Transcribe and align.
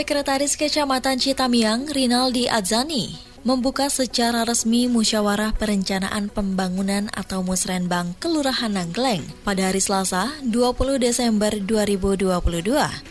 Sekretaris 0.00 0.56
Kecamatan 0.56 1.20
Citamiang, 1.20 1.84
Rinaldi 1.84 2.48
Adzani, 2.48 3.20
membuka 3.44 3.92
secara 3.92 4.48
resmi 4.48 4.88
musyawarah 4.88 5.52
perencanaan 5.52 6.32
pembangunan 6.32 7.12
atau 7.12 7.44
musrenbang 7.44 8.16
Kelurahan 8.16 8.72
Nanggleng 8.72 9.20
pada 9.44 9.68
hari 9.68 9.76
Selasa 9.76 10.32
20 10.48 11.04
Desember 11.04 11.52
2022 11.52 12.32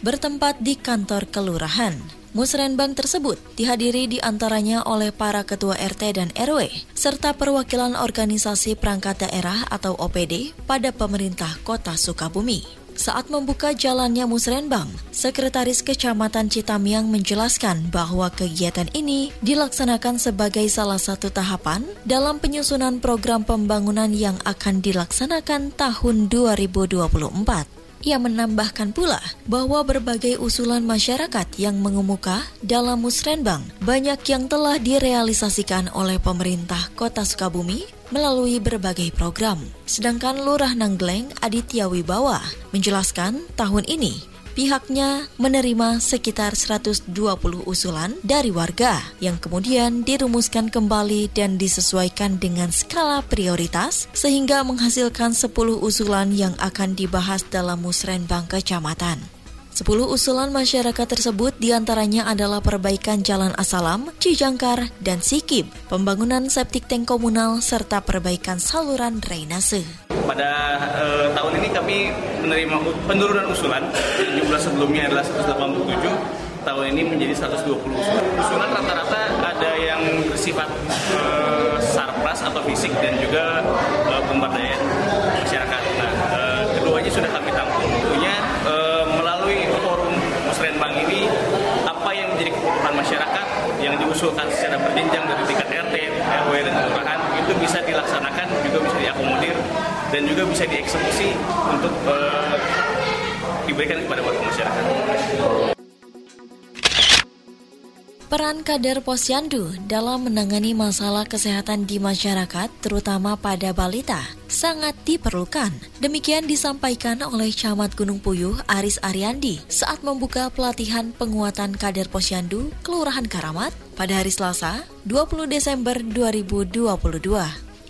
bertempat 0.01 0.65
di 0.65 0.73
kantor 0.81 1.29
kelurahan. 1.29 1.93
Musrenbang 2.33 2.97
tersebut 2.97 3.37
dihadiri 3.53 4.09
di 4.09 4.17
antaranya 4.25 4.81
oleh 4.81 5.13
para 5.13 5.45
ketua 5.45 5.77
RT 5.77 6.17
dan 6.17 6.33
RW, 6.33 6.73
serta 6.97 7.37
perwakilan 7.37 7.93
organisasi 7.93 8.73
perangkat 8.73 9.29
daerah 9.29 9.61
atau 9.69 9.93
OPD 9.93 10.57
pada 10.65 10.89
pemerintah 10.89 11.53
kota 11.61 11.93
Sukabumi. 11.93 12.78
Saat 12.99 13.31
membuka 13.31 13.71
jalannya 13.71 14.27
Musrenbang, 14.27 14.91
Sekretaris 15.15 15.79
Kecamatan 15.79 16.51
Citamiang 16.51 17.07
menjelaskan 17.07 17.87
bahwa 17.95 18.27
kegiatan 18.27 18.91
ini 18.91 19.31
dilaksanakan 19.39 20.19
sebagai 20.19 20.67
salah 20.67 20.99
satu 20.99 21.31
tahapan 21.31 21.87
dalam 22.03 22.43
penyusunan 22.43 22.99
program 22.99 23.47
pembangunan 23.47 24.11
yang 24.11 24.35
akan 24.43 24.83
dilaksanakan 24.83 25.71
tahun 25.79 26.27
2024. 26.27 27.79
Ia 28.03 28.19
menambahkan 28.19 28.91
pula 28.91 29.23
bahwa 29.47 29.79
berbagai 29.87 30.35
usulan 30.35 30.83
masyarakat 30.83 31.47
yang 31.55 31.79
mengemuka 31.79 32.43
dalam 32.59 32.99
Musrenbang 32.99 33.63
banyak 33.79 34.19
yang 34.27 34.51
telah 34.51 34.75
direalisasikan 34.75 35.87
oleh 35.95 36.19
pemerintah 36.19 36.91
Kota 36.99 37.23
Sukabumi 37.23 37.98
melalui 38.09 38.61
berbagai 38.61 39.13
program. 39.13 39.61
Sedangkan 39.89 40.41
Lurah 40.41 40.73
Nanggleng 40.77 41.33
Aditya 41.41 41.89
Wibawa 41.89 42.41
menjelaskan 42.73 43.41
tahun 43.57 43.85
ini 43.89 44.29
pihaknya 44.59 45.31
menerima 45.39 46.03
sekitar 46.03 46.51
120 46.51 47.15
usulan 47.63 48.11
dari 48.27 48.51
warga 48.51 48.99
yang 49.23 49.39
kemudian 49.39 50.03
dirumuskan 50.03 50.67
kembali 50.67 51.31
dan 51.31 51.55
disesuaikan 51.55 52.35
dengan 52.43 52.67
skala 52.67 53.23
prioritas 53.23 54.11
sehingga 54.11 54.67
menghasilkan 54.67 55.31
10 55.31 55.55
usulan 55.79 56.35
yang 56.35 56.51
akan 56.59 56.91
dibahas 56.91 57.45
dalam 57.47 57.79
musrenbang 57.79 58.51
kecamatan. 58.51 59.38
Sepuluh 59.79 60.11
usulan 60.11 60.51
masyarakat 60.51 61.07
tersebut 61.07 61.55
di 61.55 61.71
antaranya 61.71 62.27
adalah 62.27 62.59
perbaikan 62.59 63.23
Jalan 63.23 63.55
Asalam, 63.55 64.11
Cijangkar, 64.19 64.91
dan 64.99 65.23
Sikib, 65.23 65.71
pembangunan 65.87 66.51
septic 66.51 66.83
tank 66.83 67.07
komunal, 67.07 67.63
serta 67.63 68.03
perbaikan 68.03 68.59
saluran 68.59 69.23
drainase. 69.23 69.87
Pada 70.27 70.51
uh, 70.99 71.31
tahun 71.31 71.63
ini 71.63 71.69
kami 71.71 72.11
menerima 72.43 72.75
penurunan 73.07 73.47
usulan, 73.55 73.87
jumlah 74.19 74.59
sebelumnya 74.59 75.07
adalah 75.15 75.23
187, 75.23 76.59
tahun 76.67 76.83
ini 76.91 77.01
menjadi 77.15 77.47
120 77.47 77.79
usulan. 77.79 78.25
Usulan 78.35 78.69
rata-rata 78.75 79.21
ada 79.39 79.71
yang 79.79 80.01
bersifat 80.27 80.67
uh, 81.15 81.79
sarpras 81.79 82.43
atau 82.43 82.59
fisik 82.67 82.91
dan 82.99 83.15
juga 83.15 83.63
uh, 84.11 84.21
pemberdayaan 84.27 84.83
masyarakat. 85.39 85.81
Nah, 86.03 86.11
uh, 86.35 86.63
keduanya 86.75 87.11
sudah 87.15 87.31
kami 87.31 87.49
tampung. 87.55 87.87
Tentunya 87.87 88.35
uh, 88.67 89.03
melalui 89.07 89.65
forum 89.81 90.13
musrenbang 90.45 90.93
ini 91.07 91.25
apa 91.87 92.09
yang 92.13 92.27
menjadi 92.35 92.51
kebutuhan 92.53 92.93
masyarakat 92.93 93.47
yang 93.79 93.95
diusulkan 94.19 94.51
secara 94.51 94.75
berjenjang 94.83 95.23
dari 95.31 95.43
tingkat 95.47 95.67
RT, 95.71 95.95
RW 96.11 96.53
dan 96.67 96.73
kelurahan 96.75 97.19
itu 97.39 97.53
bisa 97.55 97.79
dilaksanakan 97.87 98.47
juga 98.67 98.77
bisa 98.83 98.97
diakomodir 98.99 99.55
dan 100.11 100.21
juga 100.27 100.43
bisa 100.43 100.63
dieksekusi 100.67 101.29
untuk 101.71 101.93
uh, 102.03 102.59
diberikan 103.63 104.03
kepada 104.03 104.19
warga 104.19 104.43
masyarakat. 104.43 104.83
Peran 108.27 108.59
kader 108.67 108.99
posyandu 109.07 109.71
dalam 109.87 110.27
menangani 110.27 110.75
masalah 110.75 111.23
kesehatan 111.23 111.87
di 111.87 112.03
masyarakat, 112.03 112.67
terutama 112.83 113.39
pada 113.39 113.71
balita, 113.71 114.19
sangat 114.51 114.99
diperlukan. 115.07 115.71
Demikian 116.03 116.43
disampaikan 116.43 117.23
oleh 117.23 117.55
Camat 117.55 117.95
Gunung 117.95 118.19
Puyuh 118.19 118.59
Aris 118.67 118.99
Ariandi 118.99 119.63
saat 119.71 120.03
membuka 120.03 120.51
pelatihan 120.51 121.15
penguatan 121.15 121.71
kader 121.79 122.11
posyandu 122.11 122.69
Kelurahan 122.83 123.25
Karamat 123.25 123.88
pada 123.99 124.23
hari 124.23 124.31
Selasa, 124.31 124.87
20 125.03 125.51
Desember 125.51 125.99
2022. 125.99 126.87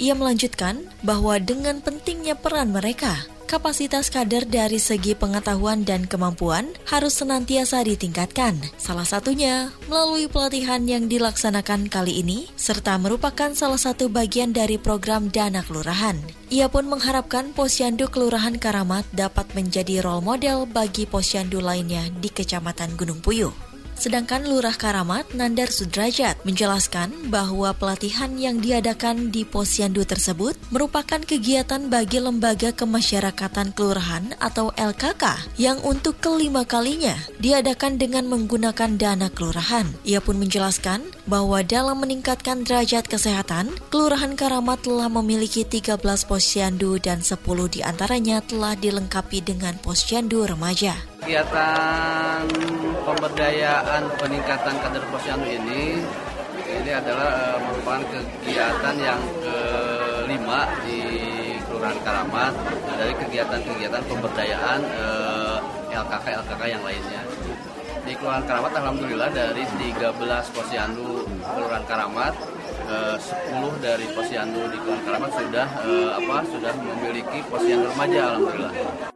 Ia 0.02 0.14
melanjutkan 0.18 0.90
bahwa 1.06 1.38
dengan 1.38 1.86
pentingnya 1.86 2.34
peran 2.34 2.74
mereka 2.74 3.30
kapasitas 3.50 4.14
kader 4.14 4.46
dari 4.46 4.78
segi 4.78 5.18
pengetahuan 5.18 5.82
dan 5.82 6.06
kemampuan 6.06 6.70
harus 6.86 7.18
senantiasa 7.18 7.82
ditingkatkan. 7.82 8.58
Salah 8.78 9.06
satunya 9.06 9.74
melalui 9.90 10.30
pelatihan 10.30 10.86
yang 10.86 11.10
dilaksanakan 11.10 11.90
kali 11.90 12.22
ini, 12.22 12.46
serta 12.58 12.98
merupakan 13.02 13.54
salah 13.58 13.82
satu 13.82 14.06
bagian 14.10 14.54
dari 14.54 14.78
program 14.78 15.34
Dana 15.34 15.66
Kelurahan. 15.66 16.22
Ia 16.54 16.70
pun 16.70 16.86
mengharapkan 16.90 17.54
posyandu 17.54 18.10
Kelurahan 18.10 18.58
Karamat 18.62 19.06
dapat 19.14 19.50
menjadi 19.58 20.06
role 20.06 20.22
model 20.22 20.70
bagi 20.70 21.10
posyandu 21.10 21.58
lainnya 21.58 22.06
di 22.22 22.30
Kecamatan 22.30 22.98
Gunung 22.98 23.22
Puyuh. 23.22 23.69
Sedangkan 24.00 24.48
Lurah 24.48 24.80
Karamat 24.80 25.36
Nandar 25.36 25.68
Sudrajat 25.68 26.40
menjelaskan 26.48 27.28
bahwa 27.28 27.76
pelatihan 27.76 28.32
yang 28.40 28.64
diadakan 28.64 29.28
di 29.28 29.44
Posyandu 29.44 30.08
tersebut 30.08 30.56
merupakan 30.72 31.20
kegiatan 31.20 31.92
bagi 31.92 32.24
lembaga 32.24 32.72
kemasyarakatan 32.72 33.76
kelurahan 33.76 34.32
atau 34.40 34.72
LKK 34.80 35.52
yang 35.60 35.84
untuk 35.84 36.16
kelima 36.24 36.64
kalinya 36.64 37.20
diadakan 37.44 38.00
dengan 38.00 38.32
menggunakan 38.32 38.96
dana 38.96 39.28
kelurahan. 39.28 39.92
Ia 40.08 40.24
pun 40.24 40.40
menjelaskan 40.40 41.04
bahwa 41.28 41.60
dalam 41.60 42.00
meningkatkan 42.00 42.64
derajat 42.64 43.04
kesehatan, 43.12 43.76
Kelurahan 43.92 44.40
Karamat 44.40 44.88
telah 44.88 45.12
memiliki 45.12 45.68
13 45.68 46.00
posyandu 46.24 47.04
dan 47.04 47.20
10 47.20 47.36
di 47.68 47.84
antaranya 47.84 48.40
telah 48.40 48.80
dilengkapi 48.80 49.44
dengan 49.44 49.76
posyandu 49.84 50.48
remaja. 50.48 51.09
Kegiatan 51.20 52.48
pemberdayaan 53.04 54.08
peningkatan 54.18 54.76
kader 54.80 55.04
posyandu 55.12 55.52
ini 55.52 56.00
ini 56.64 56.92
adalah 56.96 57.30
uh, 57.36 57.58
merupakan 57.60 58.02
kegiatan 58.08 58.96
yang 58.98 59.22
kelima 59.44 60.72
di 60.88 61.00
Kelurahan 61.68 62.00
Karamat 62.08 62.54
dari 62.96 63.14
kegiatan-kegiatan 63.20 64.04
pemberdayaan 64.08 64.80
uh, 64.96 65.58
LKK-LKK 65.92 66.62
yang 66.72 66.84
lainnya. 66.88 67.22
Di 68.08 68.16
Kelurahan 68.16 68.46
Karamat 68.48 68.74
Alhamdulillah 68.80 69.30
dari 69.36 69.68
13 69.76 70.56
posyandu 70.56 71.28
Kelurahan 71.44 71.84
Karamat 71.84 72.34
uh, 72.88 73.20
10 73.20 73.86
dari 73.86 74.08
posyandu 74.16 74.72
di 74.72 74.78
Kelurahan 74.82 75.04
Karamat 75.04 75.32
sudah 75.36 75.68
uh, 75.84 76.10
apa 76.16 76.38
sudah 76.48 76.74
memiliki 76.80 77.44
posyandu 77.52 77.92
remaja 77.92 78.40
Alhamdulillah. 78.40 79.09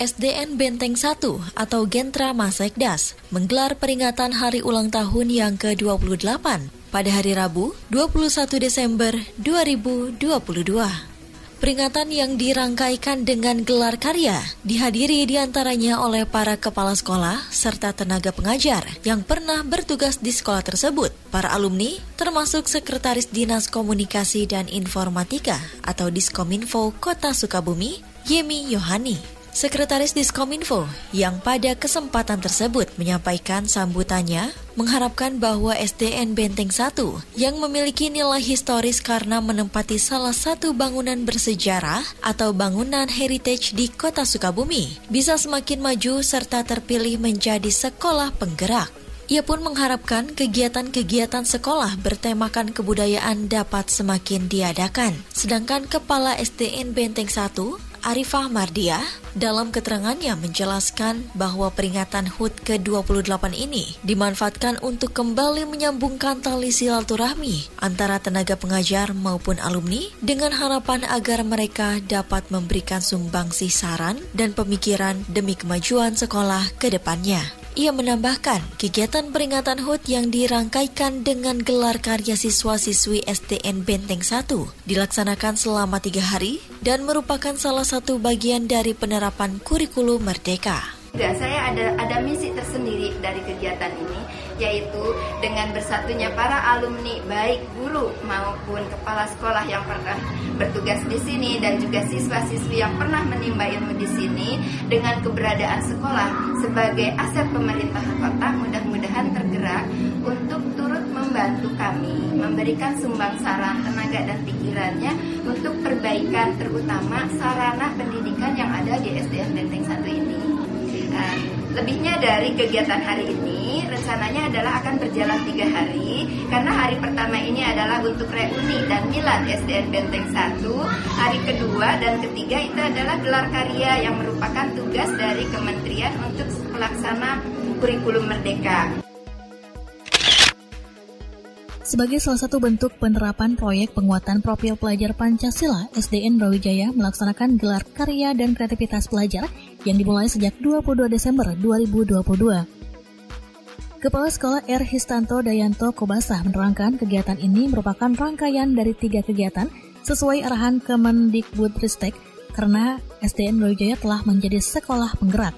SDN 0.00 0.56
Benteng 0.56 0.96
1 0.96 1.20
atau 1.52 1.84
Gentra 1.84 2.32
Masekdas 2.32 3.20
menggelar 3.28 3.76
peringatan 3.76 4.32
hari 4.32 4.64
ulang 4.64 4.88
tahun 4.88 5.28
yang 5.28 5.54
ke-28 5.60 6.40
pada 6.88 7.10
hari 7.12 7.36
Rabu 7.36 7.76
21 7.92 8.48
Desember 8.64 9.12
2022. 9.44 10.16
Peringatan 11.60 12.08
yang 12.08 12.40
dirangkaikan 12.40 13.28
dengan 13.28 13.60
gelar 13.60 14.00
karya 14.00 14.40
dihadiri 14.64 15.28
di 15.28 15.36
antaranya 15.36 16.00
oleh 16.00 16.24
para 16.24 16.56
kepala 16.56 16.96
sekolah 16.96 17.36
serta 17.52 17.92
tenaga 17.92 18.32
pengajar 18.32 18.88
yang 19.04 19.20
pernah 19.20 19.60
bertugas 19.60 20.16
di 20.16 20.32
sekolah 20.32 20.64
tersebut, 20.64 21.12
para 21.28 21.52
alumni, 21.52 22.00
termasuk 22.16 22.72
Sekretaris 22.72 23.28
Dinas 23.28 23.68
Komunikasi 23.68 24.48
dan 24.48 24.64
Informatika 24.72 25.60
atau 25.84 26.08
Diskominfo 26.08 26.96
Kota 26.96 27.36
Sukabumi, 27.36 28.00
Yemi 28.24 28.72
Yohani. 28.72 29.39
Sekretaris 29.50 30.14
Diskominfo 30.14 30.86
yang 31.10 31.42
pada 31.42 31.74
kesempatan 31.74 32.38
tersebut 32.38 32.86
menyampaikan 32.94 33.66
sambutannya 33.66 34.54
mengharapkan 34.78 35.42
bahwa 35.42 35.74
SDN 35.74 36.38
Benteng 36.38 36.70
1 36.70 36.94
yang 37.34 37.58
memiliki 37.58 38.14
nilai 38.14 38.38
historis 38.38 39.02
karena 39.02 39.42
menempati 39.42 39.98
salah 39.98 40.32
satu 40.32 40.70
bangunan 40.70 41.26
bersejarah 41.26 42.06
atau 42.22 42.54
bangunan 42.54 43.10
heritage 43.10 43.74
di 43.74 43.90
kota 43.90 44.22
Sukabumi 44.22 45.02
bisa 45.10 45.34
semakin 45.34 45.82
maju 45.82 46.22
serta 46.22 46.62
terpilih 46.62 47.18
menjadi 47.18 47.68
sekolah 47.68 48.30
penggerak. 48.38 49.00
Ia 49.30 49.46
pun 49.46 49.62
mengharapkan 49.62 50.26
kegiatan-kegiatan 50.34 51.46
sekolah 51.46 52.02
bertemakan 52.02 52.74
kebudayaan 52.74 53.46
dapat 53.46 53.86
semakin 53.86 54.50
diadakan. 54.50 55.14
Sedangkan 55.30 55.86
Kepala 55.86 56.34
SDN 56.34 56.90
Benteng 56.90 57.30
1, 57.30 57.89
Arifah 58.10 58.50
Mardia, 58.50 58.98
dalam 59.38 59.70
keterangannya 59.70 60.34
menjelaskan 60.34 61.30
bahwa 61.38 61.70
peringatan 61.70 62.26
HUT 62.26 62.58
ke-28 62.66 63.54
ini 63.54 63.86
dimanfaatkan 64.02 64.82
untuk 64.82 65.14
kembali 65.14 65.62
menyambungkan 65.70 66.42
tali 66.42 66.74
silaturahmi 66.74 67.70
antara 67.78 68.18
tenaga 68.18 68.58
pengajar 68.58 69.14
maupun 69.14 69.62
alumni 69.62 70.02
dengan 70.18 70.50
harapan 70.50 71.06
agar 71.06 71.46
mereka 71.46 72.02
dapat 72.02 72.50
memberikan 72.50 72.98
sumbangsi 72.98 73.70
saran 73.70 74.18
dan 74.34 74.58
pemikiran 74.58 75.14
demi 75.30 75.54
kemajuan 75.54 76.18
sekolah 76.18 76.66
ke 76.82 76.90
depannya. 76.90 77.59
Ia 77.78 77.94
menambahkan, 77.94 78.82
kegiatan 78.82 79.30
peringatan 79.30 79.86
HUT 79.86 80.02
yang 80.10 80.34
dirangkaikan 80.34 81.22
dengan 81.22 81.62
gelar 81.62 82.02
karya 82.02 82.34
siswa-siswi 82.34 83.22
STN 83.22 83.86
Benteng 83.86 84.26
1 84.26 84.50
dilaksanakan 84.90 85.54
selama 85.54 86.02
tiga 86.02 86.18
hari 86.18 86.58
dan 86.82 87.06
merupakan 87.06 87.54
salah 87.54 87.86
satu 87.86 88.18
bagian 88.18 88.66
dari 88.66 88.90
penerapan 88.90 89.62
kurikulum 89.62 90.18
Merdeka. 90.18 90.99
Dan 91.10 91.32
saya 91.38 91.74
ada 91.74 91.86
ada 91.98 92.16
misi 92.22 92.54
tersendiri 92.54 93.14
dari 93.18 93.42
kegiatan 93.42 93.90
ini 93.98 94.20
yaitu 94.60 95.04
dengan 95.40 95.72
bersatunya 95.72 96.28
para 96.36 96.76
alumni 96.76 97.16
baik 97.24 97.64
guru 97.80 98.12
maupun 98.28 98.84
kepala 98.92 99.24
sekolah 99.32 99.64
yang 99.64 99.80
pernah 99.88 100.20
bertugas 100.60 101.00
di 101.08 101.16
sini 101.24 101.56
dan 101.56 101.80
juga 101.80 102.04
siswa-siswi 102.04 102.84
yang 102.84 102.92
pernah 103.00 103.24
menimba 103.24 103.64
ilmu 103.72 103.96
di 103.96 104.08
sini 104.12 104.60
dengan 104.92 105.16
keberadaan 105.24 105.80
sekolah 105.80 106.28
sebagai 106.60 107.08
aset 107.16 107.48
pemerintah 107.48 108.04
kota 108.20 108.48
mudah-mudahan 108.60 109.32
tergerak 109.32 109.84
untuk 110.20 110.60
turut 110.76 111.04
membantu 111.08 111.72
kami 111.80 112.36
memberikan 112.36 112.92
sumbang 113.00 113.40
saran 113.40 113.80
tenaga 113.80 114.28
dan 114.28 114.38
pikirannya 114.44 115.12
untuk 115.48 115.72
perbaikan 115.80 116.52
terutama 116.60 117.24
sarana 117.40 117.88
pendidikan 117.96 118.52
yang 118.52 118.68
ada 118.68 119.00
di 119.00 119.16
SDN 119.16 119.56
Benteng 119.56 119.84
1 119.88 120.04
ini. 120.04 120.39
Nah, 121.20 121.36
lebihnya 121.76 122.16
dari 122.16 122.56
kegiatan 122.56 122.96
hari 123.04 123.28
ini 123.28 123.84
rencananya 123.84 124.48
adalah 124.48 124.80
akan 124.80 124.94
berjalan 125.04 125.40
tiga 125.44 125.68
hari 125.68 126.24
karena 126.48 126.72
hari 126.72 126.96
pertama 126.96 127.36
ini 127.36 127.60
adalah 127.60 128.00
untuk 128.00 128.24
reuni 128.32 128.88
dan 128.88 129.04
milan 129.12 129.44
SDN 129.44 129.92
Benteng 129.92 130.32
1 130.32 130.64
hari 131.20 131.38
kedua 131.44 132.00
dan 132.00 132.24
ketiga 132.24 132.58
itu 132.64 132.80
adalah 132.80 133.20
gelar 133.20 133.46
karya 133.52 134.08
yang 134.08 134.16
merupakan 134.16 134.66
tugas 134.72 135.10
dari 135.20 135.44
kementerian 135.52 136.14
untuk 136.24 136.48
pelaksana 136.72 137.44
kurikulum 137.84 138.24
merdeka. 138.24 138.88
Sebagai 141.84 142.22
salah 142.22 142.38
satu 142.38 142.62
bentuk 142.62 142.96
penerapan 143.02 143.58
proyek 143.58 143.98
penguatan 143.98 144.38
profil 144.40 144.78
pelajar 144.78 145.10
Pancasila, 145.10 145.90
SDN 145.90 146.38
Brawijaya 146.38 146.94
melaksanakan 146.94 147.58
gelar 147.58 147.82
karya 147.92 148.30
dan 148.30 148.54
kreativitas 148.54 149.10
pelajar 149.10 149.50
yang 149.84 149.96
dimulai 150.00 150.28
sejak 150.28 150.56
22 150.60 151.08
Desember 151.08 151.52
2022. 151.56 152.80
Kepala 154.00 154.32
Sekolah 154.32 154.64
R. 154.64 154.80
Histanto 154.80 155.44
Dayanto 155.44 155.92
Kobasa 155.92 156.40
menerangkan 156.40 156.96
kegiatan 156.96 157.36
ini 157.36 157.68
merupakan 157.68 158.08
rangkaian 158.08 158.72
dari 158.72 158.96
tiga 158.96 159.20
kegiatan 159.20 159.68
sesuai 160.08 160.40
arahan 160.48 160.80
Kemendikbudristek 160.80 162.16
karena 162.56 162.96
SDN 163.20 163.60
Brawijaya 163.60 164.00
telah 164.00 164.24
menjadi 164.24 164.56
sekolah 164.56 165.20
penggerak. 165.20 165.52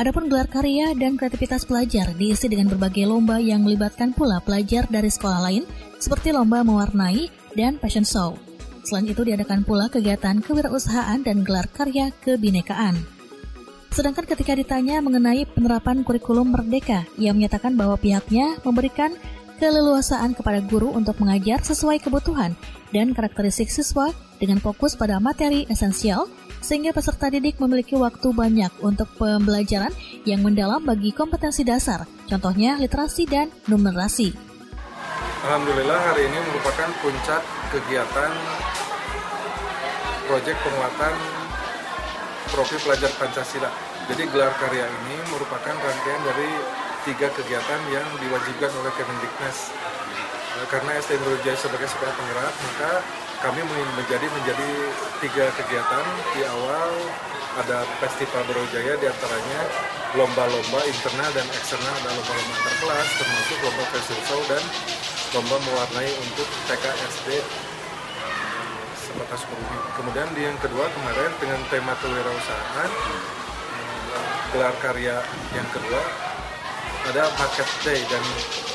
Adapun 0.00 0.32
gelar 0.32 0.48
karya 0.48 0.96
dan 0.96 1.20
kreativitas 1.20 1.68
pelajar 1.68 2.16
diisi 2.16 2.48
dengan 2.48 2.72
berbagai 2.72 3.04
lomba 3.04 3.36
yang 3.36 3.60
melibatkan 3.60 4.16
pula 4.16 4.40
pelajar 4.40 4.88
dari 4.88 5.12
sekolah 5.12 5.40
lain 5.44 5.68
seperti 6.00 6.32
lomba 6.32 6.64
mewarnai 6.64 7.28
dan 7.52 7.76
fashion 7.76 8.08
show. 8.08 8.32
Selain 8.88 9.04
itu 9.04 9.20
diadakan 9.22 9.62
pula 9.62 9.92
kegiatan 9.92 10.40
kewirausahaan 10.40 11.20
dan 11.20 11.44
gelar 11.44 11.68
karya 11.68 12.08
kebinekaan. 12.24 13.11
Sedangkan 13.92 14.24
ketika 14.24 14.56
ditanya 14.56 15.04
mengenai 15.04 15.44
penerapan 15.44 16.00
kurikulum 16.00 16.48
merdeka, 16.48 17.04
ia 17.20 17.36
menyatakan 17.36 17.76
bahwa 17.76 18.00
pihaknya 18.00 18.56
memberikan 18.64 19.12
keleluasaan 19.60 20.32
kepada 20.32 20.64
guru 20.64 20.90
untuk 20.96 21.20
mengajar 21.20 21.60
sesuai 21.60 22.00
kebutuhan 22.00 22.56
dan 22.90 23.12
karakteristik 23.12 23.68
siswa 23.68 24.10
dengan 24.40 24.58
fokus 24.58 24.96
pada 24.96 25.20
materi 25.20 25.68
esensial 25.68 26.26
sehingga 26.64 26.96
peserta 26.96 27.28
didik 27.28 27.60
memiliki 27.60 27.92
waktu 27.94 28.32
banyak 28.32 28.72
untuk 28.80 29.06
pembelajaran 29.20 29.92
yang 30.24 30.40
mendalam 30.40 30.80
bagi 30.80 31.12
kompetensi 31.12 31.62
dasar, 31.62 32.08
contohnya 32.26 32.80
literasi 32.80 33.28
dan 33.28 33.52
numerasi. 33.68 34.32
Alhamdulillah 35.46 36.00
hari 36.10 36.32
ini 36.32 36.38
merupakan 36.48 36.88
puncak 37.02 37.42
kegiatan 37.74 38.30
proyek 40.30 40.56
penguatan 40.64 41.41
profil 42.50 42.80
pelajar 42.82 43.12
Pancasila. 43.20 43.70
Jadi 44.10 44.22
gelar 44.32 44.50
karya 44.58 44.88
ini 44.88 45.16
merupakan 45.30 45.74
rangkaian 45.78 46.22
dari 46.26 46.50
tiga 47.06 47.30
kegiatan 47.30 47.80
yang 47.94 48.06
diwajibkan 48.18 48.70
oleh 48.82 48.92
Kemendiknas. 48.98 49.70
Karena 50.68 50.98
STM 51.00 51.22
Brawijaya 51.22 51.58
sebagai 51.58 51.88
sekolah 51.90 52.12
penggerak, 52.12 52.54
maka 52.66 52.90
kami 53.42 53.60
menjadi 53.66 54.26
menjadi 54.30 54.70
tiga 55.18 55.50
kegiatan 55.58 56.04
di 56.36 56.42
awal 56.46 56.90
ada 57.58 57.84
festival 58.00 58.42
Brawijaya 58.48 58.94
di 58.96 59.06
antaranya 59.10 59.60
lomba-lomba 60.16 60.80
internal 60.88 61.30
dan 61.36 61.46
eksternal 61.52 61.94
ada 62.04 62.10
lomba-lomba 62.16 62.54
antar 62.54 62.74
kelas 62.80 63.08
termasuk 63.16 63.58
lomba 63.64 63.84
fashion 63.92 64.20
show 64.28 64.40
dan 64.48 64.62
lomba 65.36 65.56
mewarnai 65.68 66.10
untuk 66.20 66.48
TK 66.68 66.84
SD 67.12 67.28
sebatas 69.22 69.46
bumi. 69.46 69.78
Kemudian 69.94 70.28
di 70.34 70.42
yang 70.42 70.58
kedua 70.58 70.82
kemarin 70.90 71.30
dengan 71.38 71.62
tema 71.70 71.94
kewirausahaan 72.02 72.90
gelar 74.50 74.74
karya 74.82 75.16
yang 75.54 75.68
kedua 75.70 76.02
ada 77.06 77.30
market 77.38 77.70
day 77.86 78.02
dan 78.10 78.24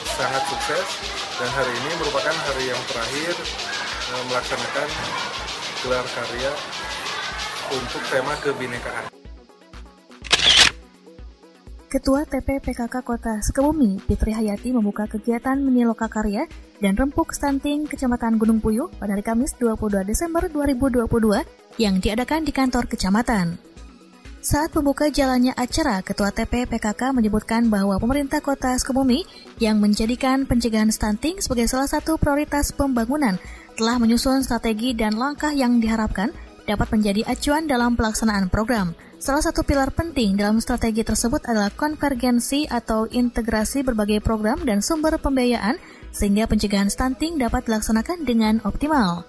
sangat 0.08 0.40
sukses 0.48 0.88
dan 1.36 1.52
hari 1.52 1.68
ini 1.84 1.92
merupakan 2.00 2.32
hari 2.32 2.64
yang 2.72 2.80
terakhir 2.88 3.36
melaksanakan 4.32 4.90
gelar 5.84 6.08
karya 6.16 6.52
untuk 7.68 8.02
tema 8.08 8.34
kebinekaan. 8.40 9.06
Ketua 11.92 12.24
TP 12.24 12.64
PKK 12.64 12.96
Kota 13.04 13.36
Sukabumi, 13.44 14.00
Fitri 14.08 14.32
Hayati 14.32 14.72
membuka 14.72 15.12
kegiatan 15.12 15.60
Meniloka 15.60 16.08
Karya 16.08 16.48
dan 16.82 16.94
Rempuk 16.94 17.34
Stunting 17.34 17.90
Kecamatan 17.90 18.38
Gunung 18.38 18.62
Puyuh 18.62 18.90
pada 19.02 19.18
hari 19.18 19.26
Kamis 19.26 19.58
22 19.58 20.06
Desember 20.06 20.46
2022 20.46 21.08
yang 21.82 21.98
diadakan 21.98 22.46
di 22.46 22.52
kantor 22.54 22.86
kecamatan. 22.86 23.58
Saat 24.48 24.72
membuka 24.80 25.12
jalannya 25.12 25.52
acara, 25.58 26.00
Ketua 26.00 26.32
TP 26.32 26.64
PKK 26.70 27.12
menyebutkan 27.12 27.68
bahwa 27.68 28.00
pemerintah 28.00 28.40
kota 28.40 28.78
Sukabumi 28.80 29.28
yang 29.60 29.82
menjadikan 29.82 30.48
pencegahan 30.48 30.94
stunting 30.94 31.44
sebagai 31.44 31.68
salah 31.68 31.90
satu 31.90 32.16
prioritas 32.16 32.72
pembangunan 32.72 33.36
telah 33.76 34.00
menyusun 34.00 34.48
strategi 34.48 34.96
dan 34.96 35.20
langkah 35.20 35.52
yang 35.52 35.84
diharapkan 35.84 36.32
dapat 36.68 36.92
menjadi 36.92 37.24
acuan 37.26 37.66
dalam 37.66 37.96
pelaksanaan 37.96 38.52
program. 38.52 38.94
Salah 39.18 39.42
satu 39.42 39.66
pilar 39.66 39.90
penting 39.90 40.38
dalam 40.38 40.62
strategi 40.62 41.02
tersebut 41.02 41.42
adalah 41.50 41.74
konvergensi 41.74 42.70
atau 42.70 43.10
integrasi 43.10 43.82
berbagai 43.82 44.22
program 44.22 44.62
dan 44.62 44.86
sumber 44.86 45.18
pembiayaan 45.18 45.82
sehingga 46.14 46.46
pencegahan 46.46 46.92
stunting 46.92 47.42
dapat 47.42 47.66
dilaksanakan 47.66 48.28
dengan 48.28 48.62
optimal. 48.62 49.26